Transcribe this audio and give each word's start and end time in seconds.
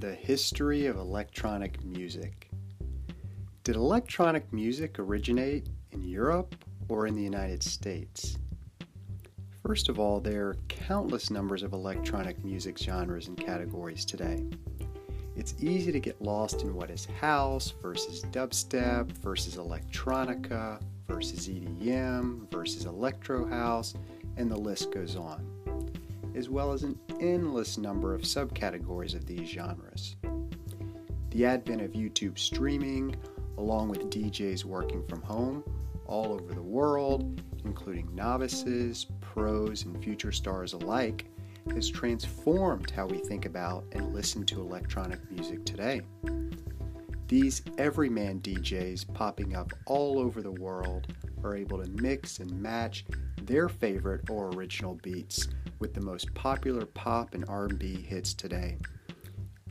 The 0.00 0.14
history 0.14 0.86
of 0.86 0.96
electronic 0.96 1.84
music. 1.84 2.48
Did 3.64 3.76
electronic 3.76 4.50
music 4.50 4.98
originate 4.98 5.68
in 5.92 6.02
Europe 6.02 6.54
or 6.88 7.06
in 7.06 7.14
the 7.14 7.22
United 7.22 7.62
States? 7.62 8.38
First 9.62 9.90
of 9.90 10.00
all, 10.00 10.18
there 10.18 10.46
are 10.46 10.56
countless 10.68 11.30
numbers 11.30 11.62
of 11.62 11.74
electronic 11.74 12.42
music 12.42 12.78
genres 12.78 13.28
and 13.28 13.36
categories 13.36 14.06
today. 14.06 14.42
It's 15.36 15.54
easy 15.60 15.92
to 15.92 16.00
get 16.00 16.22
lost 16.22 16.62
in 16.62 16.74
what 16.74 16.88
is 16.88 17.04
house 17.04 17.74
versus 17.82 18.22
dubstep 18.30 19.12
versus 19.18 19.56
electronica 19.56 20.80
versus 21.06 21.46
EDM 21.46 22.50
versus 22.50 22.86
electro 22.86 23.46
house, 23.46 23.92
and 24.38 24.50
the 24.50 24.56
list 24.56 24.92
goes 24.92 25.14
on, 25.14 25.46
as 26.34 26.48
well 26.48 26.72
as 26.72 26.82
an 26.82 26.98
endless 27.20 27.78
number 27.78 28.14
of 28.14 28.22
subcategories 28.22 29.14
of 29.14 29.26
these 29.26 29.48
genres. 29.48 30.16
The 31.30 31.46
advent 31.46 31.82
of 31.82 31.92
YouTube 31.92 32.38
streaming, 32.38 33.16
along 33.58 33.88
with 33.88 34.10
DJs 34.10 34.64
working 34.64 35.06
from 35.06 35.22
home 35.22 35.64
all 36.06 36.32
over 36.32 36.52
the 36.52 36.62
world, 36.62 37.40
including 37.64 38.12
novices, 38.14 39.06
pros, 39.20 39.84
and 39.84 40.02
future 40.02 40.32
stars 40.32 40.72
alike, 40.72 41.26
has 41.74 41.88
transformed 41.88 42.90
how 42.90 43.06
we 43.06 43.18
think 43.18 43.46
about 43.46 43.84
and 43.92 44.12
listen 44.12 44.44
to 44.46 44.60
electronic 44.60 45.30
music 45.30 45.64
today. 45.64 46.00
These 47.28 47.62
everyman 47.78 48.40
DJs 48.40 49.14
popping 49.14 49.54
up 49.54 49.72
all 49.86 50.18
over 50.18 50.42
the 50.42 50.50
world 50.50 51.14
are 51.44 51.56
able 51.56 51.80
to 51.80 51.88
mix 51.90 52.40
and 52.40 52.50
match 52.60 53.04
their 53.50 53.68
favorite 53.68 54.30
or 54.30 54.50
original 54.50 54.94
beats 55.02 55.48
with 55.80 55.92
the 55.92 56.00
most 56.00 56.32
popular 56.34 56.86
pop 56.86 57.34
and 57.34 57.44
R&B 57.48 58.00
hits 58.00 58.32
today, 58.32 58.78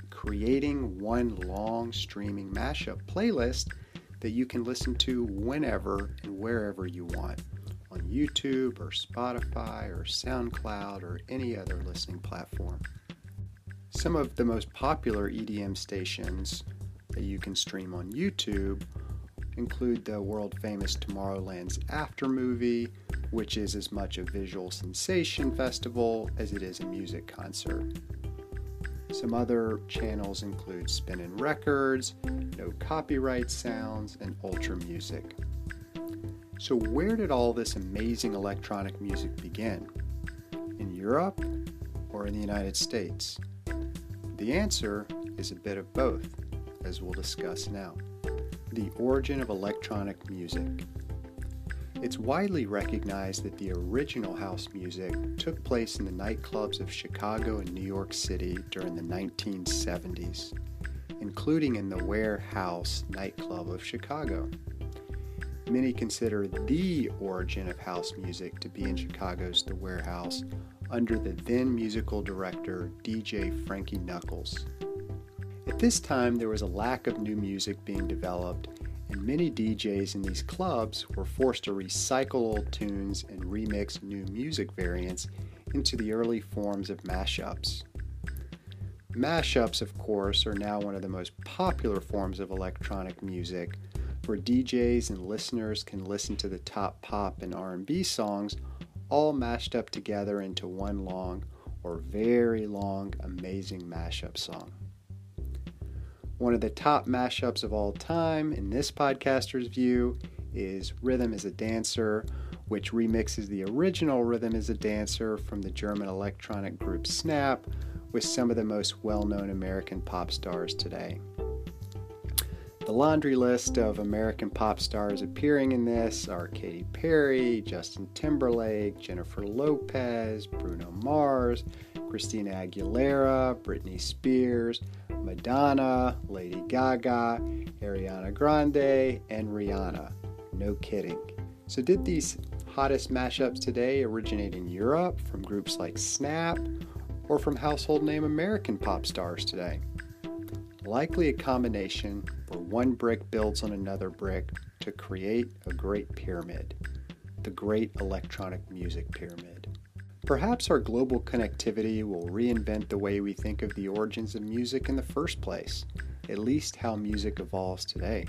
creating 0.09 0.99
one 0.99 1.33
long 1.37 1.93
streaming 1.93 2.51
mashup 2.51 3.01
playlist 3.05 3.71
that 4.19 4.31
you 4.31 4.45
can 4.45 4.65
listen 4.65 4.93
to 4.95 5.23
whenever 5.23 6.09
and 6.23 6.37
wherever 6.37 6.87
you 6.87 7.05
want 7.05 7.41
on 7.89 8.01
YouTube 8.01 8.81
or 8.81 8.89
Spotify 8.89 9.89
or 9.89 10.03
SoundCloud 10.03 11.01
or 11.01 11.21
any 11.29 11.55
other 11.55 11.81
listening 11.85 12.19
platform. 12.19 12.81
Some 13.91 14.17
of 14.17 14.35
the 14.35 14.43
most 14.43 14.73
popular 14.73 15.31
EDM 15.31 15.77
stations 15.77 16.65
that 17.11 17.23
you 17.23 17.39
can 17.39 17.55
stream 17.55 17.93
on 17.93 18.11
YouTube 18.11 18.81
include 19.55 20.03
the 20.03 20.21
world 20.21 20.53
famous 20.61 20.97
Tomorrowland's 20.97 21.79
After 21.89 22.27
Movie, 22.27 22.89
which 23.31 23.57
is 23.57 23.75
as 23.75 23.91
much 23.91 24.17
a 24.17 24.23
visual 24.23 24.71
sensation 24.71 25.55
festival 25.55 26.29
as 26.37 26.53
it 26.53 26.63
is 26.63 26.79
a 26.79 26.85
music 26.85 27.27
concert. 27.27 27.93
Some 29.11 29.33
other 29.33 29.79
channels 29.87 30.43
include 30.43 30.89
Spinnin' 30.89 31.35
Records, 31.37 32.15
No 32.57 32.71
Copyright 32.79 33.49
Sounds, 33.49 34.17
and 34.21 34.35
Ultra 34.43 34.75
Music. 34.77 35.35
So, 36.59 36.75
where 36.75 37.15
did 37.15 37.31
all 37.31 37.53
this 37.53 37.75
amazing 37.75 38.35
electronic 38.35 38.99
music 39.01 39.35
begin? 39.37 39.87
In 40.77 40.93
Europe 40.93 41.39
or 42.11 42.27
in 42.27 42.33
the 42.33 42.39
United 42.39 42.75
States? 42.75 43.39
The 44.37 44.53
answer 44.53 45.07
is 45.37 45.51
a 45.51 45.55
bit 45.55 45.77
of 45.77 45.91
both, 45.93 46.27
as 46.83 47.01
we'll 47.01 47.13
discuss 47.13 47.67
now. 47.67 47.95
The 48.71 48.91
origin 48.97 49.41
of 49.41 49.49
electronic 49.49 50.29
music. 50.29 50.83
It's 52.01 52.17
widely 52.17 52.65
recognized 52.65 53.43
that 53.43 53.57
the 53.57 53.73
original 53.73 54.33
house 54.33 54.69
music 54.73 55.13
took 55.37 55.61
place 55.65 55.99
in 55.99 56.05
the 56.05 56.11
nightclubs 56.11 56.79
of 56.79 56.89
Chicago 56.89 57.57
and 57.57 57.73
New 57.73 57.81
York 57.81 58.13
City 58.13 58.57
during 58.69 58.95
the 58.95 59.01
1970s, 59.01 60.53
including 61.19 61.75
in 61.75 61.89
the 61.89 62.01
Warehouse 62.05 63.03
nightclub 63.09 63.69
of 63.69 63.83
Chicago. 63.83 64.49
Many 65.69 65.91
consider 65.91 66.47
the 66.47 67.11
origin 67.19 67.67
of 67.69 67.77
house 67.77 68.13
music 68.17 68.61
to 68.61 68.69
be 68.69 68.83
in 68.83 68.95
Chicago's 68.95 69.63
The 69.63 69.75
Warehouse 69.75 70.45
under 70.89 71.19
the 71.19 71.33
then 71.43 71.75
musical 71.75 72.21
director 72.21 72.91
DJ 73.03 73.67
Frankie 73.67 73.97
Knuckles. 73.97 74.65
At 75.67 75.79
this 75.79 75.99
time, 75.99 76.37
there 76.37 76.47
was 76.47 76.61
a 76.61 76.65
lack 76.65 77.07
of 77.07 77.19
new 77.19 77.35
music 77.35 77.83
being 77.83 78.07
developed 78.07 78.69
and 79.09 79.21
many 79.23 79.49
DJs 79.49 80.15
in 80.15 80.21
these 80.21 80.43
clubs 80.43 81.09
were 81.09 81.25
forced 81.25 81.63
to 81.65 81.71
recycle 81.71 82.35
old 82.35 82.71
tunes 82.71 83.25
and 83.29 83.43
remix 83.43 84.01
new 84.03 84.23
music 84.31 84.71
variants 84.73 85.27
into 85.73 85.95
the 85.95 86.11
early 86.11 86.39
forms 86.39 86.89
of 86.89 87.01
mashups. 87.03 87.83
Mashups, 89.13 89.81
of 89.81 89.97
course, 89.97 90.45
are 90.45 90.53
now 90.53 90.79
one 90.79 90.95
of 90.95 91.01
the 91.01 91.09
most 91.09 91.31
popular 91.43 91.99
forms 91.99 92.39
of 92.39 92.51
electronic 92.51 93.21
music, 93.23 93.75
where 94.25 94.37
DJs 94.37 95.09
and 95.09 95.27
listeners 95.27 95.83
can 95.83 96.05
listen 96.05 96.35
to 96.35 96.47
the 96.47 96.59
top 96.59 97.01
pop 97.01 97.41
and 97.41 97.55
R&B 97.55 98.03
songs 98.03 98.55
all 99.09 99.33
mashed 99.33 99.73
up 99.73 99.89
together 99.89 100.41
into 100.41 100.67
one 100.67 101.03
long 101.03 101.43
or 101.81 101.97
very 101.97 102.67
long 102.67 103.13
amazing 103.21 103.81
mashup 103.81 104.37
song. 104.37 104.71
One 106.39 106.53
of 106.53 106.61
the 106.61 106.69
top 106.69 107.05
mashups 107.05 107.65
of 107.65 107.73
all 107.73 107.91
time, 107.91 108.53
in 108.53 108.69
this 108.69 108.91
podcaster's 108.91 109.67
view, 109.67 110.17
is 110.55 110.93
Rhythm 111.01 111.33
is 111.33 111.43
a 111.43 111.51
Dancer, 111.51 112.25
which 112.69 112.93
remixes 112.93 113.47
the 113.47 113.65
original 113.65 114.23
Rhythm 114.23 114.55
is 114.55 114.69
a 114.69 114.73
Dancer 114.73 115.37
from 115.37 115.61
the 115.61 115.69
German 115.69 116.07
electronic 116.07 116.79
group 116.79 117.05
Snap 117.07 117.67
with 118.13 118.23
some 118.23 118.49
of 118.49 118.55
the 118.55 118.63
most 118.63 119.03
well 119.03 119.25
known 119.25 119.49
American 119.49 119.99
pop 120.01 120.31
stars 120.31 120.73
today. 120.73 121.19
The 122.89 122.95
laundry 122.95 123.35
list 123.35 123.77
of 123.77 123.99
American 123.99 124.49
pop 124.49 124.79
stars 124.79 125.21
appearing 125.21 125.73
in 125.73 125.85
this 125.85 126.27
are 126.27 126.47
Katy 126.47 126.85
Perry, 126.91 127.61
Justin 127.61 128.09
Timberlake, 128.15 128.97
Jennifer 128.97 129.45
Lopez, 129.45 130.47
Bruno 130.47 130.89
Mars, 131.03 131.65
Christina 132.09 132.49
Aguilera, 132.49 133.55
Britney 133.61 134.01
Spears, 134.01 134.81
Madonna, 135.21 136.17
Lady 136.29 136.63
Gaga, 136.67 137.39
Ariana 137.83 138.33
Grande, 138.33 139.21
and 139.29 139.47
Rihanna. 139.49 140.11
No 140.53 140.73
kidding. 140.81 141.19
So, 141.67 141.83
did 141.83 142.03
these 142.03 142.39
hottest 142.65 143.13
mashups 143.13 143.59
today 143.59 144.03
originate 144.03 144.55
in 144.55 144.67
Europe 144.67 145.21
from 145.27 145.43
groups 145.43 145.77
like 145.77 145.99
Snap 145.99 146.57
or 147.27 147.37
from 147.37 147.55
household 147.55 148.01
name 148.01 148.23
American 148.23 148.79
pop 148.79 149.05
stars 149.05 149.45
today? 149.45 149.79
Likely 150.89 151.27
a 151.27 151.33
combination 151.33 152.23
where 152.47 152.61
one 152.61 152.93
brick 152.93 153.29
builds 153.29 153.61
on 153.61 153.73
another 153.73 154.09
brick 154.09 154.49
to 154.79 154.91
create 154.91 155.45
a 155.67 155.71
great 155.71 156.11
pyramid, 156.15 156.73
the 157.43 157.51
Great 157.51 157.91
Electronic 157.99 158.67
Music 158.71 159.07
Pyramid. 159.11 159.77
Perhaps 160.25 160.71
our 160.71 160.79
global 160.79 161.21
connectivity 161.21 162.03
will 162.03 162.27
reinvent 162.29 162.89
the 162.89 162.97
way 162.97 163.21
we 163.21 163.33
think 163.33 163.61
of 163.61 163.71
the 163.75 163.87
origins 163.87 164.33
of 164.33 164.41
music 164.41 164.89
in 164.89 164.95
the 164.95 165.03
first 165.03 165.39
place, 165.41 165.85
at 166.27 166.39
least 166.39 166.75
how 166.75 166.95
music 166.95 167.39
evolves 167.39 167.85
today. 167.85 168.25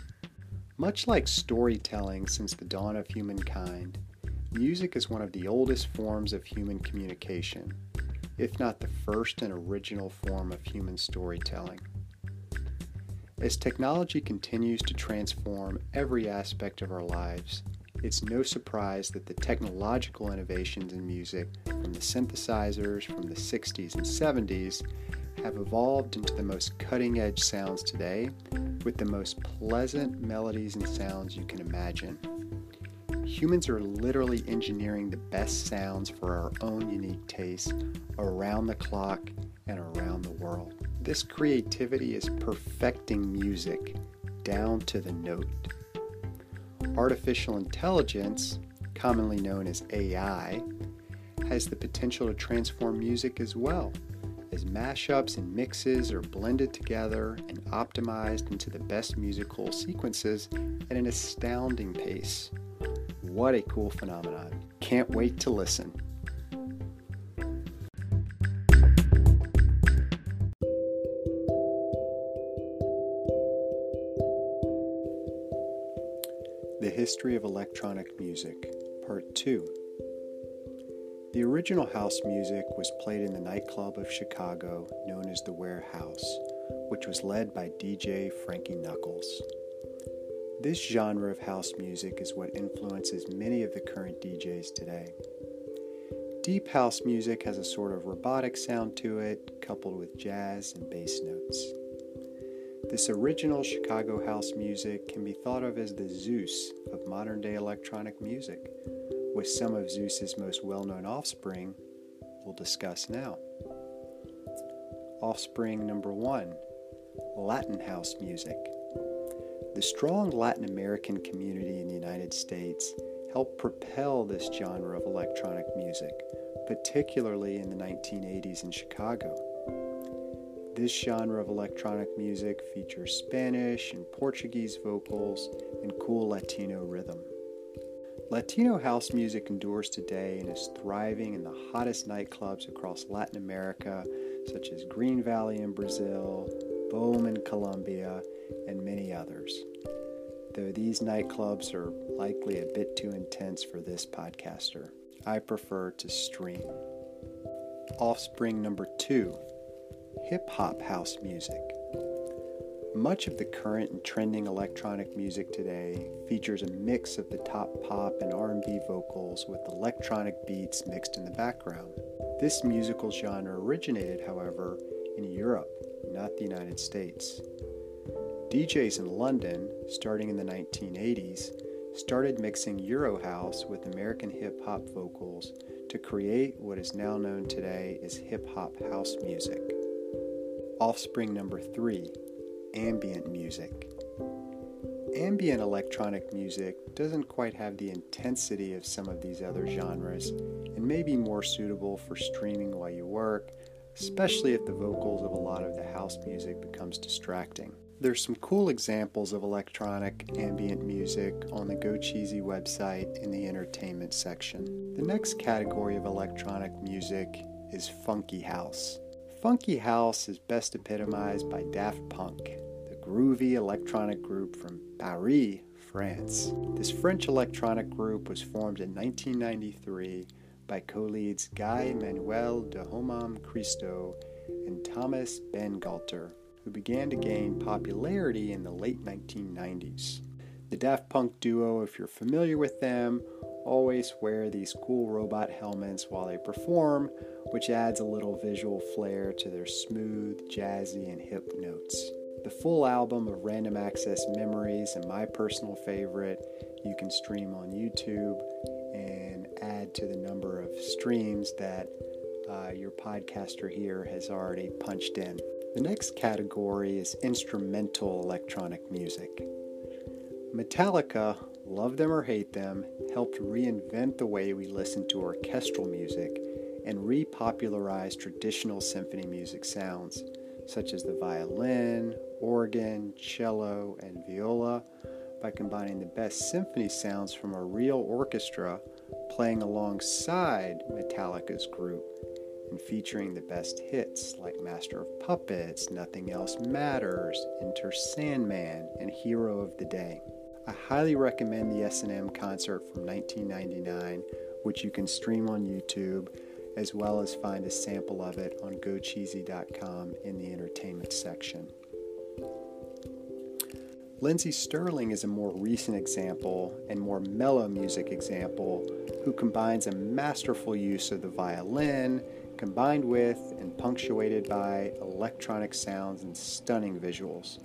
Much 0.77 1.07
like 1.07 1.29
storytelling 1.29 2.27
since 2.27 2.53
the 2.53 2.67
dawn 2.67 2.95
of 2.95 3.07
humankind, 3.07 3.97
music 4.53 4.97
is 4.97 5.09
one 5.09 5.23
of 5.23 5.33
the 5.33 5.49
oldest 5.49 5.87
forms 5.95 6.35
of 6.35 6.45
human 6.45 6.79
communication, 6.81 7.73
if 8.37 8.61
not 8.61 8.81
the 8.81 8.91
first 9.07 9.41
and 9.41 9.51
original 9.51 10.11
form 10.11 10.53
of 10.53 10.63
human 10.63 10.99
storytelling. 10.99 11.81
As 13.41 13.57
technology 13.57 14.21
continues 14.21 14.83
to 14.83 14.93
transform 14.93 15.79
every 15.95 16.29
aspect 16.29 16.83
of 16.83 16.93
our 16.93 17.03
lives, 17.03 17.63
it's 18.03 18.23
no 18.23 18.43
surprise 18.43 19.09
that 19.11 19.25
the 19.25 19.33
technological 19.33 20.31
innovations 20.31 20.93
in 20.93 21.07
music, 21.07 21.49
from 21.65 21.95
the 21.95 22.01
synthesizers 22.01 23.07
from 23.07 23.23
the 23.23 23.35
60s 23.35 23.95
and 23.95 24.05
70s, 24.05 24.83
have 25.43 25.57
evolved 25.57 26.17
into 26.17 26.35
the 26.35 26.43
most 26.43 26.79
cutting 26.79 27.19
edge 27.19 27.41
sounds 27.41 27.83
today 27.83 28.29
with 28.85 28.99
the 28.99 29.07
most 29.07 29.41
pleasant 29.41 30.21
melodies 30.21 30.77
and 30.77 30.87
sounds 30.87 31.35
you 31.35 31.47
can 31.47 31.63
imagine. 31.63 32.19
Humans 33.25 33.71
are 33.71 33.81
literally 33.81 34.45
engineering 34.49 35.09
the 35.09 35.17
best 35.17 35.67
sounds 35.67 36.11
for 36.11 36.37
our 36.37 36.53
own 36.61 36.91
unique 36.91 37.27
tastes 37.27 37.73
around 38.19 38.67
the 38.67 38.75
clock 38.75 39.31
and 39.67 39.79
around 39.79 40.27
the 40.27 40.33
world. 40.33 40.80
This 41.11 41.25
creativity 41.25 42.15
is 42.15 42.29
perfecting 42.39 43.33
music 43.33 43.97
down 44.45 44.79
to 44.83 45.01
the 45.01 45.11
note 45.11 45.49
artificial 46.97 47.57
intelligence, 47.57 48.61
commonly 48.95 49.39
known 49.39 49.67
as 49.67 49.83
AI, 49.93 50.63
has 51.49 51.67
the 51.67 51.75
potential 51.75 52.29
to 52.29 52.35
transform 52.35 53.01
music 53.01 53.41
as 53.41 53.57
well, 53.57 53.93
as 54.53 54.65
mashups 54.65 55.37
and 55.37 55.53
mixes 55.53 56.13
are 56.13 56.21
blended 56.21 56.73
together 56.73 57.37
and 57.49 57.59
optimized 57.73 58.53
into 58.53 58.71
the 58.71 58.79
best 58.79 59.17
musical 59.17 59.73
sequences 59.73 60.49
at 60.93 60.97
an 60.97 61.09
astounding 61.09 61.93
pace. 61.93 62.53
What 63.23 63.57
a 63.57 63.63
cool 63.63 63.91
phenomenon! 63.91 64.63
Can't 64.79 65.11
wait 65.11 65.41
to 65.41 65.51
listen. 65.51 65.93
History 76.91 77.37
of 77.37 77.45
Electronic 77.45 78.19
Music, 78.19 78.73
Part 79.07 79.35
2. 79.35 79.67
The 81.33 81.45
original 81.45 81.87
house 81.87 82.19
music 82.25 82.65
was 82.77 82.91
played 83.01 83.23
in 83.23 83.33
the 83.33 83.41
nightclub 83.41 83.97
of 83.97 84.11
Chicago 84.11 84.89
known 85.07 85.29
as 85.29 85.41
the 85.43 85.53
Warehouse, 85.53 86.25
which 86.89 87.07
was 87.07 87.23
led 87.23 87.55
by 87.55 87.71
DJ 87.81 88.33
Frankie 88.45 88.75
Knuckles. 88.75 89.41
This 90.61 90.85
genre 90.85 91.31
of 91.31 91.39
house 91.39 91.73
music 91.79 92.19
is 92.21 92.35
what 92.35 92.55
influences 92.57 93.31
many 93.31 93.63
of 93.63 93.73
the 93.73 93.81
current 93.81 94.21
DJs 94.21 94.75
today. 94.75 95.15
Deep 96.43 96.69
house 96.69 97.03
music 97.05 97.45
has 97.45 97.59
a 97.59 97.65
sort 97.65 97.93
of 97.93 98.07
robotic 98.07 98.57
sound 98.57 98.97
to 98.97 99.21
it, 99.21 99.63
coupled 99.63 99.97
with 99.97 100.17
jazz 100.19 100.75
and 100.75 100.91
bass 100.91 101.21
notes. 101.23 101.73
This 102.89 103.11
original 103.11 103.63
Chicago 103.63 104.25
house 104.25 104.53
music 104.57 105.09
can 105.09 105.25
be 105.25 105.33
thought 105.33 105.63
of 105.63 105.77
as 105.77 105.95
the 105.95 106.09
Zeus 106.09 106.73
of 106.93 107.07
modern 107.07 107.41
day 107.41 107.55
electronic 107.55 108.21
music, 108.21 108.71
with 109.35 109.47
some 109.47 109.75
of 109.75 109.91
Zeus's 109.91 110.39
most 110.39 110.65
well 110.65 110.85
known 110.85 111.05
offspring 111.05 111.75
we'll 112.45 112.55
discuss 112.55 113.11
now. 113.11 113.37
Offspring 115.21 115.87
number 115.87 116.13
one 116.13 116.55
Latin 117.37 117.81
house 117.81 118.15
music. 118.21 118.57
The 119.75 119.83
strong 119.83 120.31
Latin 120.31 120.65
American 120.65 121.21
community 121.23 121.81
in 121.81 121.89
the 121.89 121.95
United 121.95 122.33
States 122.33 122.95
helped 123.33 123.59
propel 123.59 124.25
this 124.25 124.49
genre 124.53 124.97
of 124.97 125.07
electronic 125.07 125.67
music, 125.77 126.13
particularly 126.67 127.59
in 127.59 127.71
the 127.71 127.77
1980s 127.77 128.65
in 128.65 128.71
Chicago. 128.71 129.50
This 130.81 130.99
genre 130.99 131.39
of 131.39 131.51
electronic 131.51 132.09
music 132.17 132.63
features 132.73 133.13
Spanish 133.13 133.93
and 133.93 134.11
Portuguese 134.13 134.79
vocals 134.83 135.51
and 135.83 135.93
cool 136.01 136.31
Latino 136.31 136.87
rhythm. 136.87 137.19
Latino 138.31 138.79
house 138.79 139.13
music 139.13 139.51
endures 139.51 139.91
today 139.91 140.39
and 140.39 140.49
is 140.49 140.71
thriving 140.81 141.35
in 141.35 141.45
the 141.45 141.55
hottest 141.71 142.09
nightclubs 142.09 142.67
across 142.67 143.05
Latin 143.11 143.37
America, 143.37 144.07
such 144.51 144.71
as 144.71 144.85
Green 144.85 145.23
Valley 145.23 145.59
in 145.59 145.73
Brazil, 145.73 146.49
Boom 146.91 147.27
in 147.27 147.37
Colombia, 147.45 148.23
and 148.67 148.83
many 148.83 149.13
others. 149.13 149.53
Though 150.55 150.73
these 150.73 151.01
nightclubs 151.01 151.75
are 151.75 151.93
likely 152.17 152.61
a 152.61 152.73
bit 152.75 152.97
too 152.97 153.11
intense 153.11 153.63
for 153.63 153.83
this 153.83 154.07
podcaster, 154.07 154.89
I 155.27 155.41
prefer 155.41 155.91
to 155.91 156.09
stream. 156.09 156.65
Offspring 157.99 158.63
number 158.63 158.89
two 158.99 159.37
hip 160.25 160.49
hop 160.49 160.81
house 160.83 161.17
music. 161.23 161.61
Much 162.95 163.29
of 163.29 163.39
the 163.39 163.45
current 163.45 163.91
and 163.93 164.03
trending 164.03 164.47
electronic 164.47 165.17
music 165.17 165.53
today 165.53 166.11
features 166.29 166.63
a 166.63 166.71
mix 166.73 167.19
of 167.19 167.31
the 167.31 167.39
top 167.39 167.69
pop 167.89 168.13
and 168.21 168.33
R&B 168.33 168.81
vocals 168.89 169.47
with 169.49 169.61
electronic 169.69 170.35
beats 170.47 170.87
mixed 170.87 171.17
in 171.17 171.25
the 171.25 171.31
background. 171.31 171.93
This 172.41 172.65
musical 172.65 173.11
genre 173.11 173.59
originated, 173.59 174.23
however, 174.27 174.79
in 175.17 175.31
Europe, 175.31 175.71
not 176.11 176.37
the 176.37 176.45
United 176.45 176.81
States. 176.81 177.41
DJs 178.51 178.99
in 178.99 179.07
London, 179.07 179.71
starting 179.89 180.29
in 180.29 180.37
the 180.37 180.43
1980s, 180.43 181.53
started 181.95 182.41
mixing 182.41 182.79
Euro 182.81 183.21
house 183.23 183.65
with 183.67 183.87
American 183.87 184.31
hip 184.31 184.61
hop 184.65 184.83
vocals 184.91 185.53
to 185.89 185.99
create 185.99 186.55
what 186.59 186.79
is 186.79 186.95
now 186.95 187.17
known 187.17 187.47
today 187.47 188.01
as 188.05 188.17
hip 188.17 188.49
hop 188.55 188.75
house 188.91 189.17
music. 189.23 189.80
Offspring 190.81 191.35
number 191.35 191.61
three 191.61 192.11
ambient 192.75 193.31
music. 193.31 193.87
Ambient 195.15 195.61
electronic 195.61 196.33
music 196.33 196.75
doesn't 196.95 197.29
quite 197.29 197.53
have 197.53 197.77
the 197.77 197.91
intensity 197.91 198.73
of 198.73 198.87
some 198.87 199.07
of 199.07 199.21
these 199.21 199.43
other 199.43 199.67
genres 199.67 200.31
and 200.31 200.81
may 200.81 201.03
be 201.03 201.17
more 201.17 201.43
suitable 201.43 201.99
for 201.99 202.17
streaming 202.17 202.75
while 202.75 202.89
you 202.89 203.05
work, 203.05 203.51
especially 203.95 204.55
if 204.55 204.65
the 204.65 204.73
vocals 204.73 205.23
of 205.23 205.33
a 205.33 205.35
lot 205.35 205.63
of 205.63 205.77
the 205.77 205.85
house 205.93 206.17
music 206.25 206.63
becomes 206.63 206.97
distracting. 206.97 207.75
There's 208.01 208.25
some 208.25 208.37
cool 208.37 208.71
examples 208.71 209.35
of 209.35 209.43
electronic 209.43 210.31
ambient 210.39 210.83
music 210.83 211.35
on 211.53 211.69
the 211.69 211.75
Go 211.75 211.99
Cheesy 211.99 212.41
website 212.41 213.23
in 213.23 213.31
the 213.31 213.47
entertainment 213.47 214.15
section. 214.15 214.95
The 214.95 215.03
next 215.03 215.39
category 215.39 215.97
of 215.97 216.07
electronic 216.07 216.73
music 216.83 217.29
is 217.71 217.87
funky 217.87 218.41
house. 218.41 218.99
Funky 219.43 219.79
House 219.79 220.29
is 220.29 220.39
best 220.39 220.75
epitomized 220.75 221.49
by 221.49 221.63
Daft 221.73 222.07
Punk, 222.11 222.59
the 222.91 222.97
groovy 222.97 223.53
electronic 223.55 224.21
group 224.21 224.55
from 224.55 224.79
Paris, 224.99 225.61
France. 225.91 226.53
This 226.75 226.91
French 226.91 227.27
electronic 227.27 227.89
group 227.89 228.29
was 228.29 228.43
formed 228.43 228.81
in 228.81 228.95
1993 228.95 230.27
by 230.67 230.81
co 230.81 231.05
leads 231.05 231.49
Guy 231.55 231.95
Manuel 231.99 232.61
de 232.61 232.85
Homem 232.85 233.39
Christo 233.39 234.15
and 234.67 234.85
Thomas 234.85 235.41
Bangalter, 235.41 236.33
who 236.63 236.71
began 236.71 237.09
to 237.09 237.17
gain 237.17 237.59
popularity 237.59 238.53
in 238.53 238.63
the 238.63 238.71
late 238.71 239.03
1990s. 239.07 240.21
The 240.69 240.77
Daft 240.77 241.09
Punk 241.09 241.41
duo, 241.41 241.81
if 241.81 241.99
you're 241.99 242.09
familiar 242.09 242.59
with 242.59 242.79
them, 242.83 243.23
always 243.71 244.15
wear 244.21 244.51
these 244.51 244.75
cool 244.83 245.09
robot 245.09 245.49
helmets 245.49 246.09
while 246.11 246.27
they 246.27 246.37
perform, 246.37 247.09
which 247.53 247.71
adds 247.71 248.01
a 248.01 248.05
little 248.05 248.37
visual 248.43 248.81
flair 248.95 249.33
to 249.33 249.49
their 249.49 249.65
smooth, 249.65 250.41
jazzy, 250.51 251.11
and 251.11 251.23
hip 251.23 251.53
notes. 251.57 252.11
The 252.43 252.51
full 252.51 252.85
album 252.85 253.29
of 253.29 253.45
Random 253.45 253.77
Access 253.77 254.21
Memories 254.31 254.91
and 254.97 255.07
my 255.07 255.25
personal 255.25 255.77
favorite 255.77 256.45
you 256.85 256.97
can 256.99 257.13
stream 257.13 257.55
on 257.55 257.71
YouTube 257.71 258.41
and 258.93 259.47
add 259.63 259.95
to 259.95 260.07
the 260.07 260.17
number 260.17 260.61
of 260.61 260.71
streams 260.81 261.53
that 261.59 261.89
uh, 262.51 262.71
your 262.75 262.91
podcaster 262.91 263.71
here 263.71 264.05
has 264.11 264.31
already 264.31 264.71
punched 264.81 265.17
in. 265.17 265.39
The 265.77 265.83
next 265.83 266.17
category 266.17 266.99
is 266.99 267.15
instrumental 267.23 268.23
electronic 268.25 268.91
music. 268.91 269.31
Metallica, 270.53 271.37
love 271.71 271.97
them 271.97 272.13
or 272.13 272.23
hate 272.23 272.53
them, 272.53 272.85
helped 273.15 273.41
reinvent 273.41 274.19
the 274.19 274.27
way 274.27 274.53
we 274.53 274.67
listen 274.67 275.07
to 275.09 275.21
orchestral 275.21 275.87
music 275.87 276.41
and 276.85 276.99
repopularize 276.99 278.19
traditional 278.19 278.81
symphony 278.81 279.27
music 279.27 279.65
sounds, 279.65 280.25
such 280.67 280.93
as 280.93 281.03
the 281.05 281.17
violin, 281.21 282.17
organ, 282.41 283.15
cello, 283.17 283.97
and 284.01 284.19
viola, 284.27 284.83
by 285.41 285.51
combining 285.51 285.99
the 285.99 286.07
best 286.07 286.51
symphony 286.51 286.89
sounds 286.89 287.33
from 287.33 287.55
a 287.55 287.65
real 287.65 287.97
orchestra 287.97 288.79
playing 289.31 289.63
alongside 289.63 290.83
Metallica's 290.91 291.67
group 291.67 292.05
and 292.71 292.81
featuring 292.81 293.33
the 293.33 293.41
best 293.41 293.79
hits 293.79 294.35
like 294.39 294.61
Master 294.63 295.03
of 295.03 295.21
Puppets, 295.21 295.91
Nothing 295.91 296.31
Else 296.31 296.57
Matters, 296.61 297.43
Enter 297.63 297.93
Sandman, 297.93 298.89
and 299.01 299.11
Hero 299.11 299.61
of 299.61 299.77
the 299.79 299.87
Day. 299.87 300.21
I 300.67 300.73
highly 300.73 301.17
recommend 301.17 301.73
the 301.73 301.85
S&M 301.85 302.31
concert 302.31 302.81
from 302.93 303.07
1999, 303.07 304.23
which 304.63 304.85
you 304.85 304.91
can 304.91 305.07
stream 305.07 305.49
on 305.49 305.67
YouTube, 305.67 306.29
as 306.77 306.95
well 306.95 307.21
as 307.21 307.35
find 307.35 307.67
a 307.67 307.71
sample 307.71 308.23
of 308.23 308.39
it 308.39 308.61
on 308.63 308.75
GoCheesy.com 308.75 310.15
in 310.25 310.39
the 310.39 310.53
entertainment 310.53 311.13
section. 311.13 311.69
Lindsey 314.21 314.53
Stirling 314.53 315.13
is 315.13 315.25
a 315.25 315.27
more 315.27 315.53
recent 315.57 315.97
example 315.97 316.75
and 316.91 317.01
more 317.01 317.21
mellow 317.21 317.67
music 317.67 318.09
example 318.09 318.87
who 319.25 319.33
combines 319.33 319.87
a 319.87 319.93
masterful 319.93 320.77
use 320.77 321.11
of 321.11 321.23
the 321.23 321.29
violin 321.29 322.23
combined 322.59 323.03
with 323.03 323.39
and 323.59 323.77
punctuated 323.79 324.47
by 324.47 324.93
electronic 325.01 325.73
sounds 325.73 326.23
and 326.23 326.37
stunning 326.37 327.01
visuals. 327.01 327.59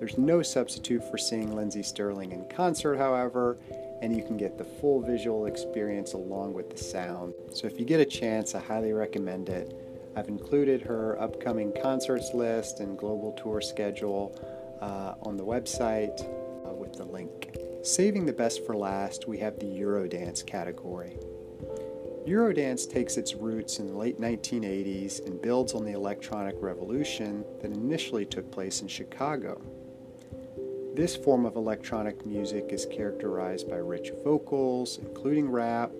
There's 0.00 0.16
no 0.16 0.40
substitute 0.40 1.04
for 1.04 1.18
seeing 1.18 1.54
Lindsey 1.54 1.82
Stirling 1.82 2.32
in 2.32 2.48
concert, 2.48 2.96
however, 2.96 3.58
and 4.00 4.16
you 4.16 4.22
can 4.24 4.38
get 4.38 4.56
the 4.56 4.64
full 4.64 5.02
visual 5.02 5.44
experience 5.44 6.14
along 6.14 6.54
with 6.54 6.70
the 6.70 6.78
sound. 6.78 7.34
So 7.52 7.66
if 7.66 7.78
you 7.78 7.84
get 7.84 8.00
a 8.00 8.06
chance, 8.06 8.54
I 8.54 8.60
highly 8.60 8.94
recommend 8.94 9.50
it. 9.50 9.76
I've 10.16 10.28
included 10.28 10.80
her 10.80 11.20
upcoming 11.20 11.74
concerts 11.82 12.32
list 12.32 12.80
and 12.80 12.96
global 12.96 13.32
tour 13.32 13.60
schedule 13.60 14.34
uh, 14.80 15.16
on 15.28 15.36
the 15.36 15.44
website 15.44 16.18
uh, 16.66 16.72
with 16.72 16.94
the 16.94 17.04
link. 17.04 17.54
Saving 17.82 18.24
the 18.24 18.32
best 18.32 18.64
for 18.64 18.74
last, 18.74 19.28
we 19.28 19.36
have 19.36 19.58
the 19.58 19.66
Eurodance 19.66 20.46
category. 20.46 21.18
Eurodance 22.26 22.90
takes 22.90 23.18
its 23.18 23.34
roots 23.34 23.80
in 23.80 23.88
the 23.88 23.98
late 23.98 24.18
1980s 24.18 25.26
and 25.26 25.42
builds 25.42 25.74
on 25.74 25.84
the 25.84 25.92
electronic 25.92 26.54
revolution 26.60 27.44
that 27.60 27.70
initially 27.70 28.24
took 28.24 28.50
place 28.50 28.80
in 28.80 28.88
Chicago. 28.88 29.60
This 30.94 31.14
form 31.14 31.46
of 31.46 31.54
electronic 31.54 32.26
music 32.26 32.66
is 32.70 32.84
characterized 32.84 33.70
by 33.70 33.76
rich 33.76 34.10
vocals, 34.24 34.98
including 34.98 35.48
rap, 35.48 35.92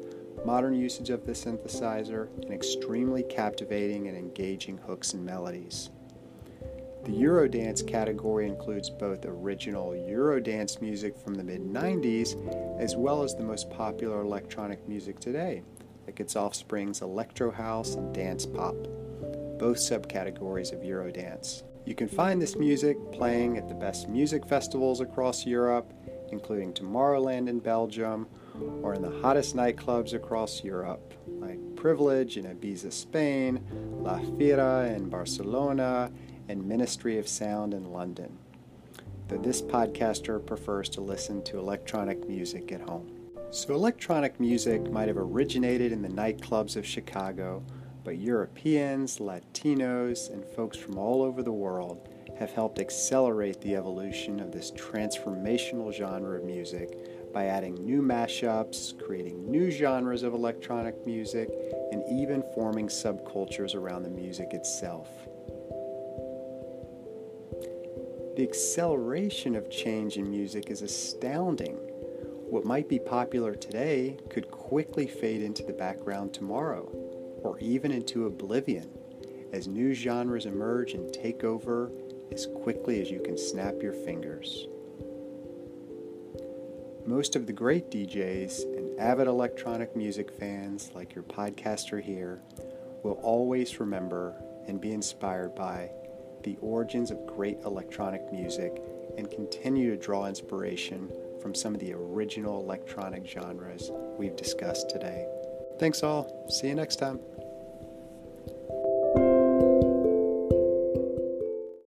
modern 0.45 0.75
usage 0.75 1.11
of 1.11 1.25
the 1.25 1.33
synthesizer, 1.33 2.29
and 2.43 2.53
extremely 2.53 3.23
captivating 3.23 4.09
and 4.09 4.17
engaging 4.17 4.79
hooks 4.79 5.15
and 5.15 5.25
melodies. 5.25 5.91
The 7.05 7.13
Eurodance 7.13 7.87
category 7.87 8.49
includes 8.49 8.91
both 8.91 9.25
original 9.25 9.91
Eurodance 9.91 10.83
music 10.83 11.17
from 11.17 11.35
the 11.35 11.45
mid 11.45 11.63
90s 11.63 12.81
as 12.81 12.97
well 12.97 13.23
as 13.23 13.37
the 13.37 13.45
most 13.45 13.71
popular 13.71 14.23
electronic 14.23 14.87
music 14.89 15.21
today, 15.21 15.63
like 16.05 16.19
its 16.19 16.35
offsprings 16.35 17.01
electro 17.01 17.53
house 17.53 17.95
and 17.95 18.13
dance 18.13 18.45
pop, 18.45 18.75
both 19.57 19.79
subcategories 19.79 20.73
of 20.73 20.81
Eurodance. 20.81 21.63
You 21.87 21.95
can 21.95 22.09
find 22.09 22.41
this 22.41 22.57
music 22.57 22.99
playing 23.11 23.57
at 23.57 23.69
the 23.69 23.75
best 23.75 24.09
music 24.09 24.47
festivals 24.47 25.01
across 25.01 25.47
Europe, 25.47 25.93
including 26.31 26.73
Tomorrowland 26.73 27.49
in 27.49 27.59
Belgium, 27.59 28.27
or 28.83 28.95
in 28.95 29.03
the 29.03 29.21
hottest 29.23 29.57
nightclubs 29.57 30.13
across 30.13 30.63
Europe, 30.63 31.15
like 31.27 31.59
Privilege 31.77 32.37
in 32.37 32.45
Ibiza, 32.45 32.93
Spain, 32.93 33.65
La 34.03 34.19
Fira 34.19 34.95
in 34.95 35.09
Barcelona, 35.09 36.13
and 36.49 36.67
Ministry 36.67 37.19
of 37.19 37.27
Sound 37.27 37.73
in 37.73 37.93
London. 37.93 38.37
Though 39.29 39.39
this 39.39 39.63
podcaster 39.63 40.45
prefers 40.45 40.89
to 40.91 41.01
listen 41.01 41.43
to 41.45 41.59
electronic 41.59 42.29
music 42.29 42.73
at 42.73 42.83
home. 42.83 43.11
So, 43.53 43.75
electronic 43.75 44.39
music 44.39 44.91
might 44.93 45.09
have 45.09 45.17
originated 45.17 45.91
in 45.91 46.03
the 46.03 46.09
nightclubs 46.09 46.77
of 46.77 46.87
Chicago 46.87 47.65
but 48.11 48.19
Europeans, 48.19 49.19
Latinos, 49.19 50.33
and 50.33 50.45
folks 50.45 50.77
from 50.77 50.99
all 50.99 51.23
over 51.23 51.45
the 51.45 51.53
world 51.53 52.09
have 52.41 52.51
helped 52.51 52.81
accelerate 52.81 53.61
the 53.61 53.77
evolution 53.77 54.41
of 54.41 54.51
this 54.51 54.73
transformational 54.73 55.93
genre 55.93 56.37
of 56.37 56.45
music 56.45 57.33
by 57.33 57.45
adding 57.45 57.77
new 57.77 58.03
mashups, 58.03 58.99
creating 58.99 59.49
new 59.49 59.71
genres 59.71 60.25
of 60.25 60.35
electronic 60.35 61.07
music, 61.07 61.51
and 61.93 62.03
even 62.11 62.43
forming 62.53 62.89
subcultures 62.89 63.77
around 63.77 64.03
the 64.03 64.11
music 64.11 64.55
itself. 64.55 65.09
The 68.37 68.43
acceleration 68.43 69.55
of 69.55 69.71
change 69.71 70.17
in 70.17 70.29
music 70.29 70.69
is 70.69 70.83
astounding. 70.83 71.77
What 72.51 72.65
might 72.65 72.89
be 72.89 72.99
popular 72.99 73.55
today 73.55 74.19
could 74.31 74.51
quickly 74.51 75.07
fade 75.07 75.43
into 75.43 75.63
the 75.63 75.73
background 75.73 76.35
tomorrow 76.35 77.10
or 77.43 77.59
even 77.59 77.91
into 77.91 78.27
oblivion 78.27 78.89
as 79.53 79.67
new 79.67 79.95
genres 79.95 80.47
emerge 80.47 80.93
and 80.93 81.13
take 81.13 81.45
over 81.45 81.91
as 82.33 82.47
quickly 82.63 83.01
as 83.01 83.11
you 83.11 83.21
can 83.21 83.37
snap 83.37 83.75
your 83.83 83.93
fingers. 83.93 84.67
Most 87.07 87.35
of 87.35 87.47
the 87.47 87.53
great 87.53 87.91
DJs 87.91 88.77
and 88.77 89.01
avid 89.01 89.27
electronic 89.27 89.97
music 89.97 90.31
fans, 90.31 90.91
like 90.95 91.15
your 91.15 91.25
podcaster 91.25 92.01
here, 92.01 92.41
will 93.03 93.19
always 93.23 93.81
remember 93.81 94.35
and 94.69 94.81
be 94.81 94.93
inspired 94.93 95.55
by 95.55 95.91
the 96.45 96.57
origins 96.61 97.11
of 97.11 97.27
great 97.27 97.59
electronic 97.65 98.23
music 98.33 98.83
and 99.19 99.31
continue 99.31 99.91
to 99.91 99.97
draw 99.97 100.27
inspiration 100.27 101.11
from 101.41 101.55
some 101.55 101.75
of 101.75 101.81
the 101.81 101.93
original 101.93 102.61
electronic 102.61 103.27
genres 103.27 103.91
we've 104.19 104.37
discussed 104.37 104.91
today. 104.91 105.27
Thanks 105.79 106.03
all. 106.03 106.47
See 106.49 106.69
you 106.69 106.75
next 106.75 106.97
time. 106.97 107.19